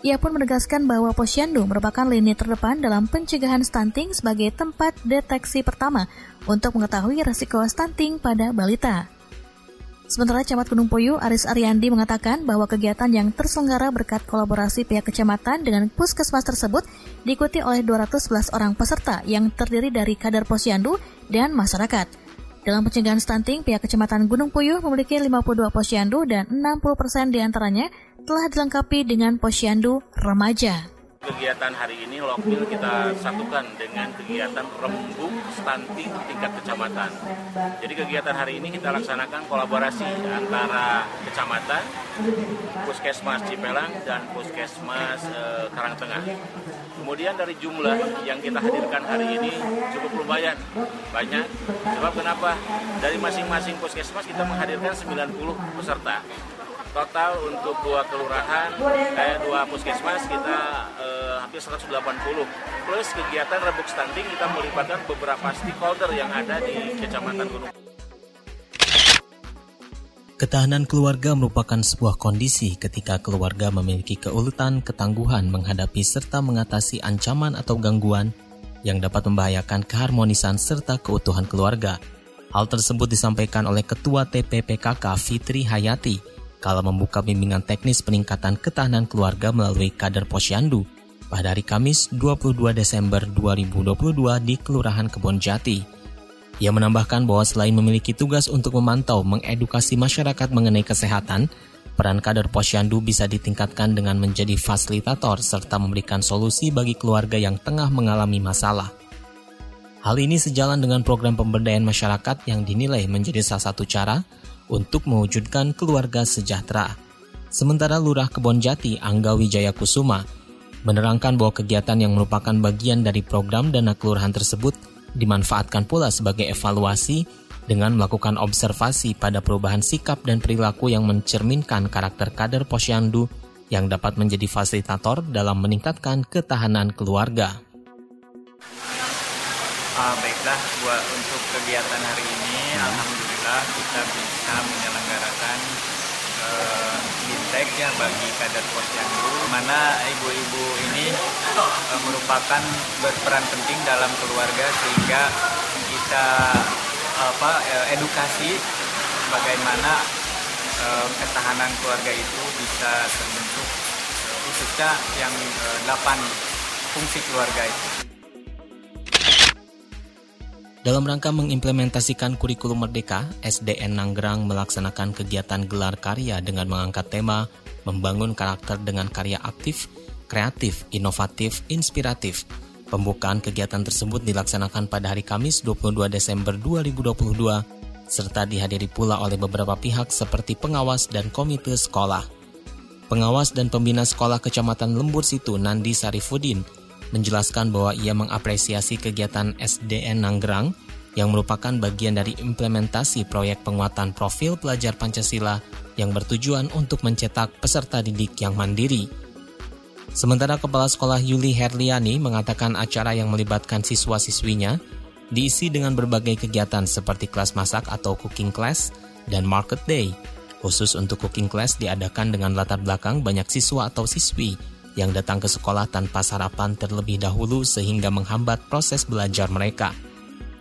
Ia 0.00 0.16
pun 0.16 0.32
menegaskan 0.32 0.88
bahwa 0.88 1.12
posyandu 1.12 1.64
merupakan 1.68 2.08
lini 2.08 2.32
terdepan 2.32 2.80
dalam 2.80 3.04
pencegahan 3.04 3.60
stunting 3.60 4.16
sebagai 4.16 4.48
tempat 4.52 4.96
deteksi 5.04 5.60
pertama 5.60 6.08
untuk 6.48 6.76
mengetahui 6.76 7.20
resiko 7.20 7.60
stunting 7.68 8.16
pada 8.16 8.52
balita. 8.52 9.19
Sementara 10.10 10.42
Camat 10.42 10.66
Gunung 10.66 10.90
Puyuh 10.90 11.22
Aris 11.22 11.46
Ariandi 11.46 11.86
mengatakan 11.86 12.42
bahwa 12.42 12.66
kegiatan 12.66 13.06
yang 13.14 13.30
terselenggara 13.30 13.94
berkat 13.94 14.26
kolaborasi 14.26 14.82
pihak 14.82 15.06
kecamatan 15.06 15.62
dengan 15.62 15.86
puskesmas 15.86 16.42
tersebut 16.42 16.82
diikuti 17.22 17.62
oleh 17.62 17.86
211 17.86 18.50
orang 18.50 18.74
peserta 18.74 19.22
yang 19.22 19.54
terdiri 19.54 19.94
dari 19.94 20.18
kader 20.18 20.50
posyandu 20.50 20.98
dan 21.30 21.54
masyarakat. 21.54 22.10
Dalam 22.66 22.82
pencegahan 22.82 23.22
stunting, 23.22 23.62
pihak 23.62 23.86
kecamatan 23.86 24.26
Gunung 24.26 24.50
Puyuh 24.50 24.82
memiliki 24.82 25.14
52 25.14 25.70
posyandu 25.70 26.26
dan 26.26 26.50
60% 26.50 27.30
di 27.30 27.38
antaranya 27.38 27.86
telah 28.26 28.50
dilengkapi 28.50 29.06
dengan 29.06 29.38
posyandu 29.38 30.02
remaja. 30.18 30.99
Kegiatan 31.20 31.76
hari 31.76 32.08
ini 32.08 32.16
Lokpil 32.24 32.64
kita 32.64 33.12
satukan 33.12 33.76
dengan 33.76 34.08
kegiatan 34.16 34.64
rembuk 34.80 35.28
stunting 35.52 36.08
tingkat 36.08 36.48
kecamatan. 36.56 37.12
Jadi 37.76 37.92
kegiatan 37.92 38.32
hari 38.32 38.56
ini 38.56 38.72
kita 38.72 38.88
laksanakan 38.88 39.44
kolaborasi 39.44 40.08
antara 40.24 41.04
kecamatan, 41.28 41.84
Puskesmas 42.88 43.44
Cipelang 43.44 44.00
dan 44.08 44.32
Puskesmas 44.32 45.20
e, 45.28 45.68
Karangtengah. 45.76 46.24
Kemudian 46.96 47.36
dari 47.36 47.52
jumlah 47.60 48.24
yang 48.24 48.40
kita 48.40 48.56
hadirkan 48.56 49.04
hari 49.04 49.36
ini 49.36 49.52
cukup 49.92 50.24
lumayan 50.24 50.56
banyak. 51.12 51.44
Sebab 52.00 52.12
kenapa? 52.16 52.56
Dari 52.96 53.20
masing-masing 53.20 53.76
puskesmas 53.76 54.24
kita 54.24 54.40
menghadirkan 54.48 54.96
90 54.96 55.36
peserta 55.76 56.24
total 56.90 57.38
untuk 57.46 57.76
dua 57.86 58.02
kelurahan 58.10 58.74
kayak 59.14 59.38
dua 59.46 59.62
puskesmas 59.66 60.26
kita 60.26 60.58
eh, 60.98 61.36
hampir 61.38 61.62
180 61.62 61.86
plus 62.86 63.08
kegiatan 63.14 63.60
rebuk 63.62 63.86
stunting 63.86 64.26
kita 64.26 64.46
melibatkan 64.50 64.98
beberapa 65.06 65.48
stakeholder 65.54 66.10
yang 66.14 66.30
ada 66.34 66.58
di 66.58 66.98
kecamatan 66.98 67.46
Gunung. 67.46 67.72
Ketahanan 70.40 70.88
keluarga 70.88 71.36
merupakan 71.36 71.84
sebuah 71.84 72.16
kondisi 72.16 72.72
ketika 72.80 73.20
keluarga 73.20 73.68
memiliki 73.68 74.16
keuletan, 74.16 74.80
ketangguhan 74.80 75.52
menghadapi 75.52 76.00
serta 76.00 76.40
mengatasi 76.40 77.04
ancaman 77.04 77.52
atau 77.52 77.76
gangguan 77.76 78.32
yang 78.80 79.04
dapat 79.04 79.28
membahayakan 79.28 79.84
keharmonisan 79.84 80.56
serta 80.56 80.96
keutuhan 80.96 81.44
keluarga. 81.44 82.00
Hal 82.56 82.66
tersebut 82.72 83.12
disampaikan 83.12 83.68
oleh 83.68 83.84
Ketua 83.84 84.24
TPPKK 84.26 85.04
Fitri 85.20 85.62
Hayati 85.68 86.29
kala 86.60 86.84
membuka 86.84 87.24
bimbingan 87.24 87.64
teknis 87.64 88.04
peningkatan 88.04 88.60
ketahanan 88.60 89.08
keluarga 89.08 89.50
melalui 89.50 89.88
kader 89.88 90.28
posyandu 90.28 90.84
pada 91.32 91.56
hari 91.56 91.64
Kamis 91.64 92.12
22 92.12 92.76
Desember 92.76 93.24
2022 93.24 94.38
di 94.44 94.54
Kelurahan 94.60 95.08
Kebon 95.08 95.40
Jati. 95.40 95.80
Ia 96.60 96.68
menambahkan 96.68 97.24
bahwa 97.24 97.40
selain 97.40 97.72
memiliki 97.72 98.12
tugas 98.12 98.44
untuk 98.44 98.76
memantau 98.76 99.24
mengedukasi 99.24 99.96
masyarakat 99.96 100.52
mengenai 100.52 100.84
kesehatan, 100.84 101.48
peran 101.96 102.20
kader 102.20 102.52
posyandu 102.52 103.00
bisa 103.00 103.24
ditingkatkan 103.24 103.96
dengan 103.96 104.20
menjadi 104.20 104.60
fasilitator 104.60 105.40
serta 105.40 105.80
memberikan 105.80 106.20
solusi 106.20 106.68
bagi 106.68 106.92
keluarga 106.92 107.40
yang 107.40 107.56
tengah 107.56 107.88
mengalami 107.88 108.44
masalah. 108.44 108.92
Hal 110.00 110.16
ini 110.16 110.36
sejalan 110.36 110.80
dengan 110.80 111.00
program 111.00 111.36
pemberdayaan 111.36 111.84
masyarakat 111.84 112.44
yang 112.48 112.64
dinilai 112.64 113.04
menjadi 113.08 113.40
salah 113.40 113.72
satu 113.72 113.84
cara 113.84 114.20
untuk 114.70 115.04
mewujudkan 115.10 115.74
keluarga 115.74 116.22
sejahtera. 116.22 116.94
Sementara 117.50 117.98
Lurah 117.98 118.30
Kebon 118.30 118.62
Jati 118.62 118.96
Angga 119.02 119.34
Wijaya 119.34 119.74
Kusuma 119.74 120.22
menerangkan 120.86 121.36
bahwa 121.36 121.52
kegiatan 121.52 121.98
yang 121.98 122.16
merupakan 122.16 122.54
bagian 122.54 123.04
dari 123.04 123.20
program 123.20 123.68
dana 123.68 123.92
kelurahan 123.92 124.32
tersebut 124.32 124.72
dimanfaatkan 125.12 125.84
pula 125.84 126.08
sebagai 126.08 126.46
evaluasi 126.46 127.26
dengan 127.66 127.98
melakukan 127.98 128.40
observasi 128.40 129.18
pada 129.18 129.42
perubahan 129.44 129.84
sikap 129.84 130.22
dan 130.24 130.40
perilaku 130.40 130.88
yang 130.88 131.04
mencerminkan 131.04 131.90
karakter 131.92 132.32
kader 132.32 132.64
posyandu 132.64 133.28
yang 133.70 133.86
dapat 133.86 134.18
menjadi 134.18 134.50
fasilitator 134.50 135.22
dalam 135.30 135.62
meningkatkan 135.62 136.26
ketahanan 136.26 136.90
keluarga. 136.90 137.62
Uh, 140.00 140.14
baiklah, 140.24 140.58
buat 140.80 141.02
untuk 141.12 141.39
kegiatan 141.50 142.02
hari 142.06 142.22
ini, 142.22 142.58
hmm. 142.78 142.86
alhamdulillah 142.86 143.60
kita 143.74 144.00
bisa 144.14 144.54
menyelenggarakan 144.62 145.58
uh, 146.46 146.96
ya 147.76 147.90
bagi 147.98 148.28
kader 148.38 148.64
posyandu, 148.72 149.30
mana 149.50 149.98
ibu-ibu 150.06 150.64
ini 150.90 151.10
uh, 151.58 151.98
merupakan 152.06 152.62
berperan 153.02 153.44
penting 153.50 153.78
dalam 153.82 154.08
keluarga 154.22 154.66
sehingga 154.80 155.22
kita 155.90 156.26
apa 157.20 157.50
uh, 157.60 157.86
edukasi 157.98 158.56
bagaimana 159.34 159.92
uh, 160.86 161.06
ketahanan 161.18 161.70
keluarga 161.82 162.12
itu 162.14 162.42
bisa 162.62 162.92
terbentuk 163.10 163.68
khususnya 164.50 164.90
yang 165.18 165.34
delapan 165.84 166.18
fungsi 166.94 167.18
keluarga 167.26 167.64
itu. 167.66 168.09
Dalam 170.80 171.04
rangka 171.04 171.28
mengimplementasikan 171.28 172.40
kurikulum 172.40 172.88
Merdeka, 172.88 173.28
SDN 173.44 174.00
Nanggerang 174.00 174.48
melaksanakan 174.48 175.12
kegiatan 175.12 175.68
gelar 175.68 176.00
karya 176.00 176.40
dengan 176.40 176.72
mengangkat 176.72 177.12
tema 177.12 177.52
membangun 177.84 178.32
karakter 178.32 178.80
dengan 178.80 179.12
karya 179.12 179.36
aktif, 179.44 179.92
kreatif, 180.24 180.88
inovatif, 180.88 181.60
inspiratif. 181.68 182.48
Pembukaan 182.88 183.44
kegiatan 183.44 183.84
tersebut 183.84 184.24
dilaksanakan 184.24 184.88
pada 184.88 185.12
hari 185.12 185.20
Kamis 185.20 185.60
22 185.60 186.08
Desember 186.08 186.56
2022 186.56 187.28
serta 188.08 188.48
dihadiri 188.48 188.88
pula 188.88 189.20
oleh 189.20 189.36
beberapa 189.36 189.76
pihak 189.76 190.08
seperti 190.08 190.56
pengawas 190.56 191.12
dan 191.12 191.28
komite 191.28 191.76
sekolah. 191.76 192.24
Pengawas 193.12 193.52
dan 193.52 193.68
pembina 193.68 194.08
sekolah 194.08 194.40
Kecamatan 194.40 194.96
Lembur 194.96 195.28
Situ 195.28 195.60
Nandi 195.60 195.92
Sarifudin 195.92 196.79
menjelaskan 197.10 197.74
bahwa 197.74 197.92
ia 197.94 198.14
mengapresiasi 198.14 198.98
kegiatan 198.98 199.54
SDN 199.58 200.22
Nanggerang 200.22 200.74
yang 201.18 201.34
merupakan 201.34 201.74
bagian 201.74 202.14
dari 202.14 202.38
implementasi 202.38 203.26
proyek 203.26 203.66
penguatan 203.66 204.14
profil 204.14 204.54
pelajar 204.54 204.94
Pancasila 204.94 205.58
yang 205.98 206.14
bertujuan 206.14 206.70
untuk 206.74 207.02
mencetak 207.02 207.50
peserta 207.58 207.98
didik 207.98 208.38
yang 208.38 208.54
mandiri. 208.54 209.10
Sementara 210.10 210.58
Kepala 210.58 210.90
Sekolah 210.90 211.22
Yuli 211.22 211.54
Herliani 211.54 212.18
mengatakan 212.18 212.74
acara 212.74 213.14
yang 213.14 213.30
melibatkan 213.30 213.82
siswa-siswinya 213.82 214.78
diisi 215.30 215.70
dengan 215.70 215.94
berbagai 215.94 216.46
kegiatan 216.46 216.82
seperti 216.86 217.30
kelas 217.30 217.54
masak 217.54 217.86
atau 217.86 218.18
cooking 218.18 218.50
class 218.50 218.90
dan 219.30 219.46
market 219.46 219.78
day. 219.86 220.10
Khusus 220.60 220.98
untuk 220.98 221.22
cooking 221.22 221.46
class 221.46 221.78
diadakan 221.78 222.34
dengan 222.34 222.52
latar 222.58 222.82
belakang 222.82 223.22
banyak 223.22 223.46
siswa 223.48 223.88
atau 223.88 224.04
siswi 224.04 224.58
yang 224.98 225.14
datang 225.14 225.38
ke 225.38 225.46
sekolah 225.46 225.86
tanpa 225.86 226.24
sarapan 226.24 226.74
terlebih 226.74 227.20
dahulu 227.20 227.62
sehingga 227.62 228.10
menghambat 228.10 228.66
proses 228.66 229.06
belajar 229.06 229.46
mereka. 229.50 229.94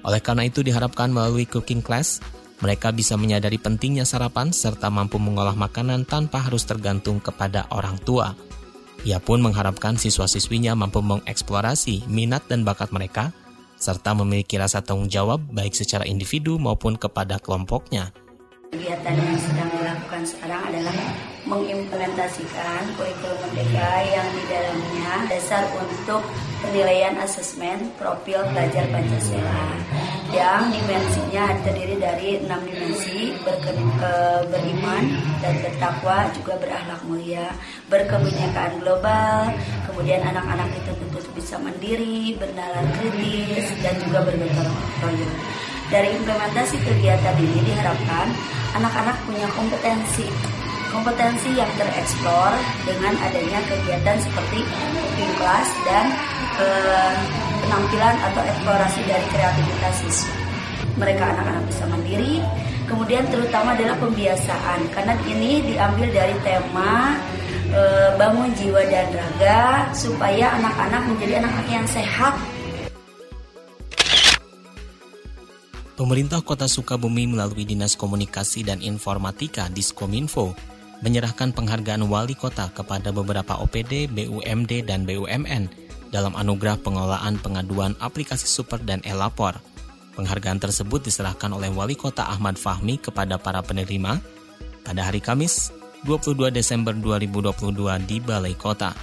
Oleh 0.05 0.21
karena 0.23 0.47
itu 0.47 0.63
diharapkan 0.63 1.11
melalui 1.11 1.49
cooking 1.49 1.83
class, 1.83 2.23
mereka 2.59 2.91
bisa 2.91 3.15
menyadari 3.15 3.55
pentingnya 3.55 4.03
sarapan 4.03 4.51
serta 4.51 4.91
mampu 4.91 5.15
mengolah 5.15 5.55
makanan 5.55 6.03
tanpa 6.03 6.43
harus 6.43 6.67
tergantung 6.67 7.23
kepada 7.23 7.67
orang 7.71 7.95
tua. 8.03 8.35
Ia 9.07 9.23
pun 9.23 9.39
mengharapkan 9.39 9.95
siswa-siswinya 9.95 10.75
mampu 10.75 10.99
mengeksplorasi 10.99 12.11
minat 12.11 12.43
dan 12.51 12.67
bakat 12.67 12.91
mereka, 12.91 13.31
serta 13.79 14.11
memiliki 14.11 14.59
rasa 14.59 14.83
tanggung 14.83 15.07
jawab 15.07 15.39
baik 15.55 15.71
secara 15.71 16.03
individu 16.03 16.59
maupun 16.59 16.99
kepada 16.99 17.39
kelompoknya. 17.39 18.11
Kegiatan 18.75 19.15
yang 19.15 19.39
sedang 19.39 19.78
dilakukan 20.09 20.25
sekarang 20.25 20.61
adalah 20.73 20.97
mengimplementasikan 21.45 22.81
kurikulum 22.97 23.37
merdeka 23.45 23.91
yang 24.09 24.27
di 24.33 24.43
dalamnya 24.49 25.13
dasar 25.29 25.63
untuk 25.77 26.25
penilaian 26.65 27.13
asesmen 27.21 27.93
profil 28.01 28.41
pelajar 28.49 28.89
Pancasila 28.89 29.61
yang 30.33 30.73
dimensinya 30.73 31.45
terdiri 31.61 32.01
dari 32.01 32.41
enam 32.41 32.57
dimensi 32.65 33.37
e, 33.37 33.53
beriman 34.49 35.05
dan 35.45 35.53
bertakwa 35.61 36.25
juga 36.33 36.57
berakhlak 36.57 37.01
mulia 37.05 37.53
berkebinekaan 37.93 38.81
global 38.81 39.53
kemudian 39.93 40.25
anak-anak 40.25 40.73
itu 40.73 40.91
tentu 40.97 41.19
bisa 41.37 41.61
mandiri 41.61 42.33
bernalar 42.33 42.85
kritis 42.97 43.77
dan 43.85 43.93
juga 44.01 44.25
bergotong 44.25 44.73
royong 45.05 45.37
dari 45.89 46.13
implementasi 46.13 46.77
kegiatan 46.85 47.35
ini 47.37 47.59
diharapkan 47.65 48.29
anak-anak 48.77 49.17
punya 49.25 49.49
kompetensi 49.57 50.29
kompetensi 50.89 51.53
yang 51.53 51.69
tereksplor 51.77 52.51
dengan 52.83 53.13
adanya 53.21 53.61
kegiatan 53.69 54.17
seperti 54.17 54.65
cooking 54.65 55.33
class 55.37 55.69
dan 55.85 56.05
eh, 56.57 57.13
penampilan 57.65 58.15
atau 58.17 58.41
eksplorasi 58.41 59.01
dari 59.05 59.25
kreativitas 59.29 59.95
siswa. 60.01 60.33
Mereka 60.97 61.21
anak-anak 61.21 61.63
bisa 61.69 61.83
mandiri, 61.87 62.35
kemudian 62.89 63.23
terutama 63.29 63.77
adalah 63.77 63.95
pembiasaan 64.01 64.79
karena 64.91 65.13
ini 65.29 65.61
diambil 65.63 66.09
dari 66.09 66.35
tema 66.41 67.15
eh, 67.69 68.09
bangun 68.17 68.49
jiwa 68.57 68.81
dan 68.89 69.07
raga 69.13 69.93
supaya 69.93 70.57
anak-anak 70.57 71.05
menjadi 71.05 71.45
anak-anak 71.45 71.69
yang 71.69 71.87
sehat 71.87 72.33
Pemerintah 75.99 76.39
Kota 76.39 76.63
Sukabumi 76.63 77.27
melalui 77.27 77.67
Dinas 77.67 77.99
Komunikasi 77.99 78.63
dan 78.63 78.79
Informatika 78.79 79.67
Diskominfo 79.67 80.55
menyerahkan 81.03 81.51
penghargaan 81.51 82.07
wali 82.07 82.39
kota 82.39 82.71
kepada 82.71 83.11
beberapa 83.11 83.59
OPD, 83.59 84.07
BUMD, 84.07 84.87
dan 84.87 85.03
BUMN 85.03 85.67
dalam 86.07 86.39
anugerah 86.39 86.79
pengelolaan 86.79 87.35
pengaduan 87.43 87.99
aplikasi 87.99 88.47
super 88.47 88.79
dan 88.79 89.03
e-lapor. 89.03 89.59
Penghargaan 90.15 90.63
tersebut 90.63 91.03
diserahkan 91.03 91.51
oleh 91.51 91.67
Wali 91.67 91.99
Kota 91.99 92.31
Ahmad 92.31 92.55
Fahmi 92.55 92.95
kepada 92.95 93.35
para 93.35 93.59
penerima 93.59 94.23
pada 94.87 95.01
hari 95.03 95.19
Kamis 95.19 95.75
22 96.07 96.47
Desember 96.47 96.95
2022 96.95 97.75
di 98.07 98.23
Balai 98.23 98.55
Kota. 98.55 98.95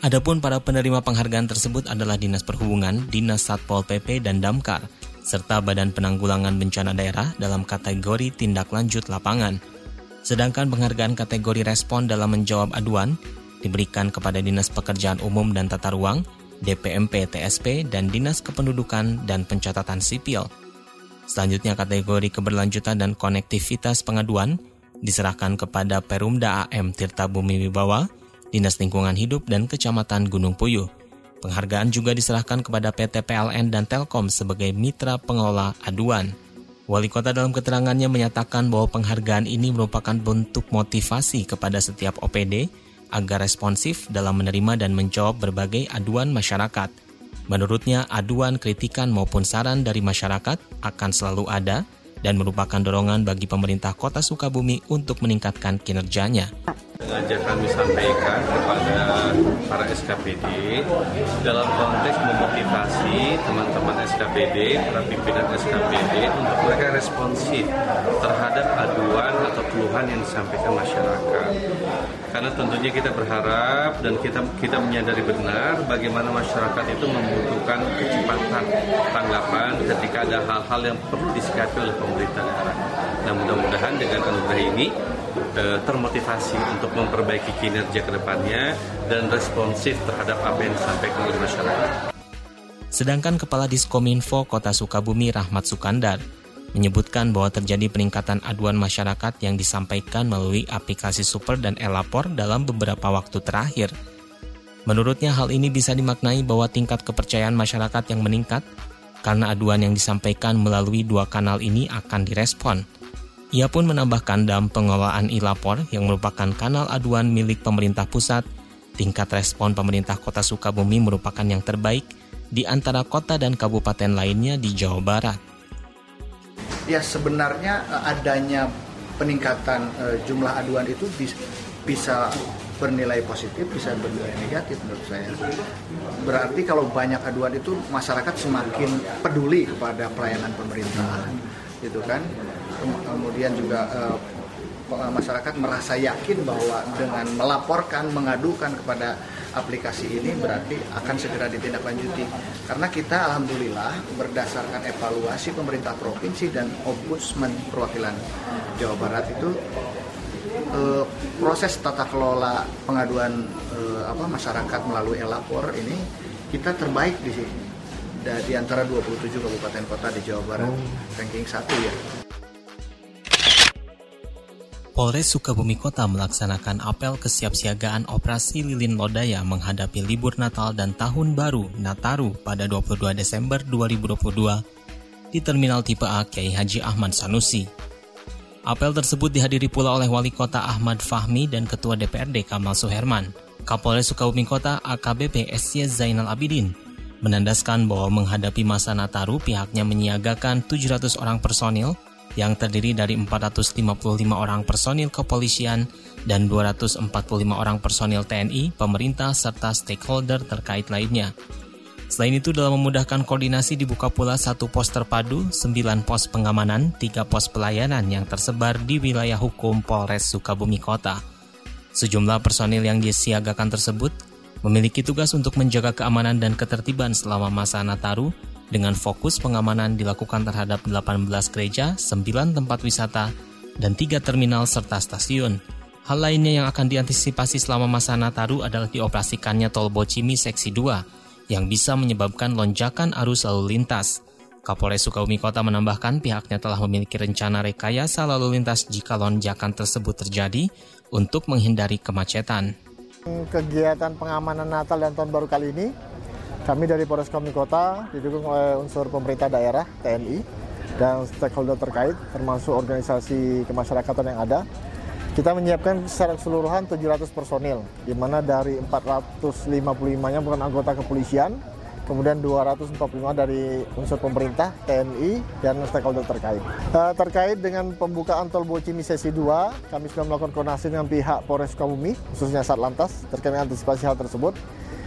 Adapun 0.00 0.40
para 0.40 0.56
penerima 0.56 1.04
penghargaan 1.04 1.52
tersebut 1.52 1.84
adalah 1.92 2.16
Dinas 2.16 2.40
Perhubungan, 2.40 3.08
Dinas 3.12 3.44
Satpol 3.44 3.84
PP 3.84 4.24
dan 4.24 4.40
Damkar, 4.40 4.84
serta 5.26 5.58
Badan 5.58 5.90
Penanggulangan 5.90 6.54
Bencana 6.54 6.94
Daerah 6.94 7.34
dalam 7.42 7.66
kategori 7.66 8.30
tindak 8.38 8.70
lanjut 8.70 9.10
lapangan. 9.10 9.58
Sedangkan 10.22 10.70
penghargaan 10.70 11.18
kategori 11.18 11.66
respon 11.66 12.06
dalam 12.06 12.30
menjawab 12.30 12.70
aduan 12.78 13.18
diberikan 13.58 14.14
kepada 14.14 14.38
Dinas 14.38 14.70
Pekerjaan 14.70 15.18
Umum 15.18 15.50
dan 15.50 15.66
Tata 15.66 15.90
Ruang, 15.90 16.22
DPMP 16.62 17.26
TSP, 17.26 17.82
dan 17.90 18.06
Dinas 18.06 18.38
Kependudukan 18.38 19.26
dan 19.26 19.42
Pencatatan 19.42 19.98
Sipil. 19.98 20.46
Selanjutnya 21.26 21.74
kategori 21.74 22.30
keberlanjutan 22.30 23.02
dan 23.02 23.18
konektivitas 23.18 24.06
pengaduan 24.06 24.62
diserahkan 25.02 25.58
kepada 25.58 25.98
Perumda 25.98 26.70
AM 26.70 26.94
Tirta 26.94 27.26
Bumi 27.26 27.58
Wibawa, 27.66 28.06
Dinas 28.54 28.78
Lingkungan 28.78 29.18
Hidup 29.18 29.50
dan 29.50 29.66
Kecamatan 29.66 30.30
Gunung 30.30 30.54
Puyuh. 30.54 30.86
Penghargaan 31.46 31.94
juga 31.94 32.10
diserahkan 32.10 32.58
kepada 32.58 32.90
PT 32.90 33.22
PLN 33.22 33.70
dan 33.70 33.86
Telkom 33.86 34.26
sebagai 34.26 34.74
mitra 34.74 35.14
pengelola 35.14 35.78
aduan. 35.86 36.34
Wali 36.90 37.06
kota 37.06 37.30
dalam 37.30 37.54
keterangannya 37.54 38.10
menyatakan 38.10 38.66
bahwa 38.66 38.90
penghargaan 38.90 39.46
ini 39.46 39.70
merupakan 39.70 40.18
bentuk 40.18 40.66
motivasi 40.74 41.46
kepada 41.46 41.78
setiap 41.78 42.18
OPD 42.18 42.66
agar 43.14 43.38
responsif 43.38 44.10
dalam 44.10 44.42
menerima 44.42 44.74
dan 44.74 44.90
menjawab 44.90 45.38
berbagai 45.38 45.86
aduan 45.94 46.34
masyarakat. 46.34 46.90
Menurutnya, 47.46 48.10
aduan, 48.10 48.58
kritikan 48.58 49.14
maupun 49.14 49.46
saran 49.46 49.86
dari 49.86 50.02
masyarakat 50.02 50.58
akan 50.82 51.10
selalu 51.14 51.46
ada 51.46 51.86
dan 52.26 52.42
merupakan 52.42 52.82
dorongan 52.82 53.22
bagi 53.22 53.46
pemerintah 53.46 53.94
Kota 53.94 54.18
Sukabumi 54.18 54.82
untuk 54.90 55.22
meningkatkan 55.22 55.78
kinerjanya. 55.78 56.50
Sengaja 56.98 57.38
kami 57.38 57.70
sampaikan 57.70 58.42
kepada 58.42 59.30
para 59.70 59.86
SKPD 59.86 60.44
dalam 61.46 61.68
konteks 61.70 62.18
memotivasi 62.18 63.38
teman-teman 63.46 63.95
SKPD, 64.06 64.78
para 64.78 65.02
pimpinan 65.04 65.46
SKPD 65.52 66.30
untuk 66.30 66.56
mereka 66.64 66.86
responsif 66.94 67.64
terhadap 68.22 68.66
aduan 68.78 69.34
atau 69.50 69.62
keluhan 69.74 70.06
yang 70.06 70.20
disampaikan 70.22 70.72
masyarakat. 70.78 71.50
Karena 72.30 72.50
tentunya 72.54 72.90
kita 72.92 73.10
berharap 73.10 73.98
dan 74.00 74.14
kita 74.22 74.40
kita 74.60 74.76
menyadari 74.78 75.22
benar 75.24 75.82
bagaimana 75.90 76.28
masyarakat 76.30 76.84
itu 76.92 77.06
membutuhkan 77.08 77.80
kecepatan 77.98 78.64
tanggapan 79.10 79.72
ketika 79.82 80.18
ada 80.22 80.38
hal-hal 80.44 80.80
yang 80.94 80.98
perlu 81.08 81.28
disikapi 81.32 81.76
oleh 81.80 81.96
pemerintah 81.96 82.44
daerah. 82.44 82.76
Nah 83.26 83.32
mudah-mudahan 83.34 83.94
dengan 83.98 84.20
anugerah 84.22 84.62
ini 84.62 84.86
eh, 85.56 85.78
termotivasi 85.82 86.56
untuk 86.76 86.92
memperbaiki 86.94 87.52
kinerja 87.58 88.00
ke 88.04 88.10
depannya 88.12 88.76
dan 89.10 89.26
responsif 89.32 89.98
terhadap 90.06 90.38
apa 90.42 90.60
yang 90.62 90.74
disampaikan 90.74 91.20
oleh 91.26 91.38
masyarakat. 91.40 92.15
Sedangkan 92.96 93.36
Kepala 93.36 93.68
Diskominfo 93.68 94.48
Kota 94.48 94.72
Sukabumi 94.72 95.28
Rahmat 95.28 95.68
Sukandar 95.68 96.16
menyebutkan 96.72 97.28
bahwa 97.28 97.52
terjadi 97.52 97.92
peningkatan 97.92 98.40
aduan 98.40 98.72
masyarakat 98.72 99.36
yang 99.44 99.60
disampaikan 99.60 100.24
melalui 100.24 100.64
aplikasi 100.64 101.20
Super 101.20 101.60
dan 101.60 101.76
Elapor 101.76 102.24
dalam 102.32 102.64
beberapa 102.64 103.12
waktu 103.12 103.44
terakhir. 103.44 103.92
Menurutnya 104.88 105.36
hal 105.36 105.52
ini 105.52 105.68
bisa 105.68 105.92
dimaknai 105.92 106.40
bahwa 106.40 106.72
tingkat 106.72 107.04
kepercayaan 107.04 107.52
masyarakat 107.52 108.16
yang 108.16 108.24
meningkat 108.24 108.64
karena 109.20 109.52
aduan 109.52 109.84
yang 109.84 109.92
disampaikan 109.92 110.56
melalui 110.56 111.04
dua 111.04 111.28
kanal 111.28 111.60
ini 111.60 111.92
akan 111.92 112.24
direspon. 112.24 112.80
Ia 113.52 113.68
pun 113.68 113.84
menambahkan 113.92 114.48
dalam 114.48 114.72
pengelolaan 114.72 115.28
e-lapor 115.28 115.84
yang 115.92 116.08
merupakan 116.08 116.48
kanal 116.56 116.88
aduan 116.88 117.28
milik 117.28 117.60
pemerintah 117.60 118.08
pusat, 118.08 118.48
tingkat 118.96 119.28
respon 119.36 119.76
pemerintah 119.76 120.16
kota 120.16 120.40
Sukabumi 120.40 121.04
merupakan 121.04 121.44
yang 121.44 121.60
terbaik 121.60 122.24
di 122.50 122.62
antara 122.66 123.02
kota 123.02 123.36
dan 123.36 123.58
kabupaten 123.58 124.12
lainnya 124.14 124.54
di 124.56 124.70
Jawa 124.72 125.00
Barat. 125.02 125.38
Ya 126.86 127.02
sebenarnya 127.02 127.82
eh, 127.86 128.10
adanya 128.14 128.70
peningkatan 129.16 129.88
uh, 129.96 130.16
jumlah 130.28 130.52
aduan 130.60 130.84
itu 130.84 131.08
bisa, 131.88 132.28
bernilai 132.76 133.24
positif, 133.24 133.64
bisa 133.72 133.96
bernilai 133.96 134.28
negatif 134.44 134.76
menurut 134.84 135.04
saya. 135.08 135.32
Berarti 136.20 136.60
kalau 136.68 136.84
banyak 136.92 137.24
aduan 137.24 137.56
itu 137.56 137.72
masyarakat 137.88 138.34
semakin 138.36 138.92
peduli 139.24 139.64
kepada 139.64 140.12
pelayanan 140.12 140.52
pemerintahan, 140.52 141.32
gitu 141.80 142.04
kan 142.04 142.20
kemudian 143.08 143.56
juga 143.56 143.88
uh, 143.96 144.16
masyarakat 144.86 145.54
merasa 145.58 145.98
yakin 145.98 146.46
bahwa 146.46 146.86
dengan 146.94 147.26
melaporkan, 147.34 148.06
mengadukan 148.14 148.70
kepada 148.78 149.18
aplikasi 149.56 150.20
ini 150.20 150.36
berarti 150.38 150.78
akan 150.94 151.16
segera 151.18 151.50
ditindaklanjuti. 151.50 152.22
Karena 152.68 152.86
kita 152.86 153.32
alhamdulillah 153.32 153.92
berdasarkan 154.14 154.86
evaluasi 154.86 155.56
pemerintah 155.56 155.96
provinsi 155.98 156.52
dan 156.54 156.70
ombudsman 156.86 157.50
perwakilan 157.72 158.14
Jawa 158.78 158.96
Barat 159.00 159.24
itu 159.32 159.48
eh, 160.76 161.04
proses 161.40 161.80
tata 161.82 162.06
kelola 162.06 162.62
pengaduan 162.84 163.42
eh, 163.74 164.02
apa 164.06 164.24
masyarakat 164.28 164.80
melalui 164.86 165.18
elapor 165.18 165.72
ini 165.74 165.96
kita 166.52 166.76
terbaik 166.76 167.16
di 167.26 167.32
sini. 167.34 167.58
Di 168.26 168.58
antara 168.58 168.82
27 168.82 169.38
kabupaten 169.38 169.86
kota 169.86 170.10
di 170.10 170.18
Jawa 170.26 170.42
Barat, 170.50 170.66
oh. 170.66 171.14
ranking 171.14 171.46
satu 171.46 171.74
ya. 171.78 172.25
Polres 174.96 175.28
Sukabumi 175.28 175.76
Kota 175.76 176.08
melaksanakan 176.08 176.80
apel 176.80 177.20
kesiapsiagaan 177.20 178.08
operasi 178.08 178.64
lilin 178.64 178.96
lodaya 178.96 179.44
menghadapi 179.44 180.00
libur 180.00 180.32
Natal 180.40 180.72
dan 180.72 180.96
Tahun 180.96 181.36
Baru 181.36 181.68
Nataru 181.76 182.32
pada 182.40 182.64
22 182.64 183.12
Desember 183.12 183.60
2022 183.60 184.16
di 185.36 185.44
Terminal 185.44 185.84
Tipe 185.84 186.08
A 186.08 186.24
Kiai 186.24 186.48
Haji 186.48 186.80
Ahmad 186.80 187.12
Sanusi. 187.12 187.68
Apel 188.64 188.96
tersebut 188.96 189.28
dihadiri 189.28 189.68
pula 189.68 189.92
oleh 189.92 190.08
Wali 190.08 190.32
Kota 190.32 190.64
Ahmad 190.64 191.04
Fahmi 191.04 191.44
dan 191.44 191.68
Ketua 191.68 191.92
DPRD 192.00 192.48
Kamal 192.48 192.72
Suherman. 192.72 193.36
Kapolres 193.68 194.08
Sukabumi 194.08 194.48
Kota 194.48 194.80
AKBP 194.80 195.52
SY 195.52 195.92
Zainal 195.92 196.32
Abidin 196.32 196.72
menandaskan 197.20 197.84
bahwa 197.84 198.24
menghadapi 198.24 198.64
masa 198.64 198.96
Nataru 198.96 199.44
pihaknya 199.44 199.84
menyiagakan 199.84 200.64
700 200.64 201.20
orang 201.20 201.36
personil 201.44 202.00
yang 202.36 202.54
terdiri 202.54 202.92
dari 202.92 203.16
455 203.16 203.82
orang 204.30 204.62
personil 204.62 205.08
kepolisian 205.08 205.88
dan 206.28 206.46
245 206.46 207.10
orang 207.50 207.80
personil 207.80 208.22
TNI, 208.22 208.76
pemerintah, 208.76 209.32
serta 209.32 209.72
stakeholder 209.72 210.44
terkait 210.44 210.86
lainnya. 210.92 211.32
Selain 212.06 212.38
itu, 212.38 212.54
dalam 212.54 212.78
memudahkan 212.78 213.26
koordinasi 213.26 213.74
dibuka 213.74 214.06
pula 214.06 214.38
satu 214.38 214.70
pos 214.70 214.94
terpadu, 214.94 215.50
9 215.50 216.06
pos 216.06 216.30
pengamanan, 216.30 216.94
3 217.02 217.26
pos 217.26 217.50
pelayanan 217.50 218.06
yang 218.06 218.22
tersebar 218.22 218.78
di 218.78 219.02
wilayah 219.02 219.40
hukum 219.40 219.82
Polres 219.82 220.30
Sukabumi 220.30 220.78
Kota. 220.78 221.18
Sejumlah 221.96 222.44
personil 222.44 222.86
yang 222.86 223.02
disiagakan 223.02 223.72
tersebut 223.72 224.12
memiliki 224.62 225.02
tugas 225.02 225.32
untuk 225.34 225.56
menjaga 225.58 225.96
keamanan 225.96 226.38
dan 226.38 226.54
ketertiban 226.54 227.16
selama 227.16 227.48
masa 227.48 227.82
Nataru 227.82 228.30
dengan 228.70 228.94
fokus 228.98 229.38
pengamanan 229.38 229.94
dilakukan 229.94 230.42
terhadap 230.42 230.82
18 230.84 231.26
gereja, 231.54 231.94
9 231.94 232.56
tempat 232.56 232.78
wisata, 232.82 233.30
dan 233.78 233.92
3 233.94 234.18
terminal 234.18 234.66
serta 234.66 234.98
stasiun. 234.98 235.60
Hal 236.06 236.22
lainnya 236.22 236.62
yang 236.62 236.66
akan 236.70 236.86
diantisipasi 236.86 237.58
selama 237.58 237.90
masa 237.90 238.14
Nataru 238.14 238.62
adalah 238.62 238.86
dioperasikannya 238.86 239.74
tol 239.74 239.90
Bocimi 239.90 240.38
Seksi 240.38 240.70
2 240.70 241.50
yang 241.50 241.66
bisa 241.66 241.98
menyebabkan 241.98 242.54
lonjakan 242.54 243.10
arus 243.26 243.42
lalu 243.46 243.74
lintas. 243.78 244.22
Kapolres 244.62 245.06
Sukabumi 245.06 245.38
Kota 245.38 245.62
menambahkan 245.62 246.18
pihaknya 246.18 246.58
telah 246.58 246.78
memiliki 246.82 247.18
rencana 247.22 247.62
rekayasa 247.62 248.26
lalu 248.26 248.58
lintas 248.58 248.90
jika 248.90 249.14
lonjakan 249.14 249.70
tersebut 249.74 250.26
terjadi 250.26 250.66
untuk 251.14 251.46
menghindari 251.46 252.02
kemacetan. 252.02 252.74
Kegiatan 253.26 254.14
pengamanan 254.14 254.70
Natal 254.70 255.02
dan 255.02 255.14
Tahun 255.14 255.30
Baru 255.30 255.50
kali 255.50 255.74
ini 255.74 255.90
kami 256.66 256.90
dari 256.90 257.06
Polres 257.06 257.30
Kami 257.30 257.54
Kota 257.54 258.10
didukung 258.10 258.50
oleh 258.50 258.74
unsur 258.74 259.06
pemerintah 259.06 259.46
daerah, 259.46 259.86
TNI, 260.02 260.42
dan 260.98 261.22
stakeholder 261.22 261.78
terkait, 261.78 262.18
termasuk 262.34 262.74
organisasi 262.74 263.62
kemasyarakatan 263.70 264.34
yang 264.34 264.40
ada. 264.42 264.60
Kita 265.38 265.54
menyiapkan 265.54 266.10
secara 266.10 266.34
keseluruhan 266.34 266.90
700 266.90 267.30
personil, 267.30 267.86
di 268.02 268.18
mana 268.18 268.42
dari 268.42 268.82
455-nya 268.82 270.40
bukan 270.42 270.58
anggota 270.58 270.98
kepolisian, 270.98 271.54
kemudian 272.02 272.42
245 272.42 272.98
dari 273.36 273.86
unsur 273.94 274.18
pemerintah, 274.18 274.74
TNI, 274.90 275.62
dan 275.62 275.78
stakeholder 275.86 276.26
terkait. 276.26 276.62
Uh, 276.90 277.14
terkait 277.14 277.62
dengan 277.62 277.94
pembukaan 277.94 278.50
tol 278.50 278.66
Bocimi 278.66 279.06
sesi 279.06 279.30
2, 279.30 279.92
kami 279.94 280.10
sudah 280.10 280.24
melakukan 280.26 280.50
koordinasi 280.50 280.90
dengan 280.90 281.06
pihak 281.06 281.46
Polres 281.46 281.78
Sukabumi, 281.78 282.18
khususnya 282.34 282.66
Satlantas, 282.66 283.22
terkait 283.30 283.54
antisipasi 283.54 284.02
hal 284.02 284.18
tersebut. 284.18 284.56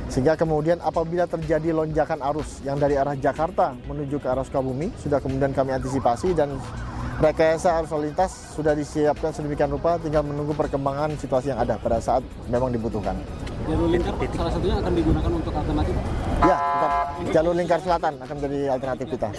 Sehingga 0.10 0.34
kemudian 0.34 0.82
apabila 0.82 1.30
terjadi 1.30 1.70
lonjakan 1.70 2.20
arus 2.34 2.66
yang 2.66 2.82
dari 2.82 2.98
arah 2.98 3.14
Jakarta 3.14 3.78
menuju 3.86 4.18
ke 4.18 4.26
arah 4.26 4.42
Sukabumi, 4.42 4.90
sudah 4.98 5.22
kemudian 5.22 5.54
kami 5.54 5.70
antisipasi 5.78 6.34
dan 6.34 6.58
rekayasa 7.22 7.78
arus 7.78 7.94
lalu 7.94 8.10
lintas 8.10 8.58
sudah 8.58 8.74
disiapkan 8.74 9.30
sedemikian 9.30 9.70
rupa, 9.70 10.02
tinggal 10.02 10.26
menunggu 10.26 10.58
perkembangan 10.58 11.14
situasi 11.14 11.54
yang 11.54 11.62
ada 11.62 11.78
pada 11.78 12.02
saat 12.02 12.26
memang 12.50 12.74
dibutuhkan. 12.74 13.14
jalur 13.70 13.86
lingkar 13.86 14.18
salah 14.34 14.50
satunya 14.50 14.76
akan 14.82 14.92
digunakan 14.98 15.32
untuk 15.32 15.54
alternatif? 15.54 15.94
Ya, 16.42 16.58
tetap 16.58 16.92
jalur 17.30 17.54
lingkar 17.54 17.80
selatan 17.86 18.14
akan 18.18 18.34
menjadi 18.42 18.60
alternatif 18.74 19.06
kita. 19.14 19.30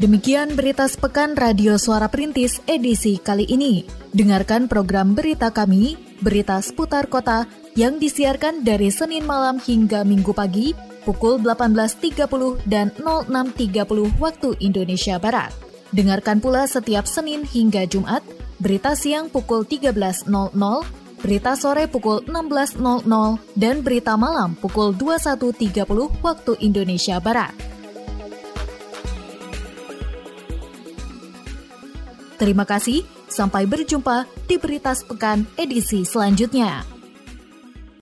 Demikian 0.00 0.56
berita 0.56 0.88
sepekan 0.88 1.36
Radio 1.36 1.76
Suara 1.76 2.08
Perintis 2.08 2.64
edisi 2.64 3.20
kali 3.20 3.44
ini. 3.44 3.84
Dengarkan 4.16 4.64
program 4.64 5.12
berita 5.12 5.52
kami, 5.52 6.00
berita 6.24 6.56
seputar 6.64 7.04
kota, 7.12 7.44
yang 7.76 8.00
disiarkan 8.00 8.64
dari 8.64 8.88
Senin 8.88 9.28
malam 9.28 9.60
hingga 9.60 10.00
Minggu 10.00 10.32
pagi 10.32 10.72
pukul 11.04 11.44
18.30 11.44 12.16
dan 12.64 12.96
06.30 12.96 14.16
waktu 14.16 14.56
Indonesia 14.64 15.20
Barat. 15.20 15.52
Dengarkan 15.92 16.40
pula 16.40 16.64
setiap 16.64 17.04
Senin 17.04 17.44
hingga 17.44 17.84
Jumat, 17.84 18.24
berita 18.56 18.96
siang 18.96 19.28
pukul 19.28 19.68
13.00, 19.68 20.32
berita 21.20 21.52
sore 21.60 21.92
pukul 21.92 22.24
16.00, 22.24 23.04
dan 23.52 23.84
berita 23.84 24.16
malam 24.16 24.56
pukul 24.56 24.96
21.30 24.96 26.24
waktu 26.24 26.52
Indonesia 26.64 27.20
Barat. 27.20 27.79
Terima 32.40 32.64
kasih, 32.64 33.04
sampai 33.28 33.68
berjumpa 33.68 34.24
di 34.48 34.56
Berita 34.56 34.96
Sepekan 34.96 35.44
edisi 35.60 36.08
selanjutnya. 36.08 36.99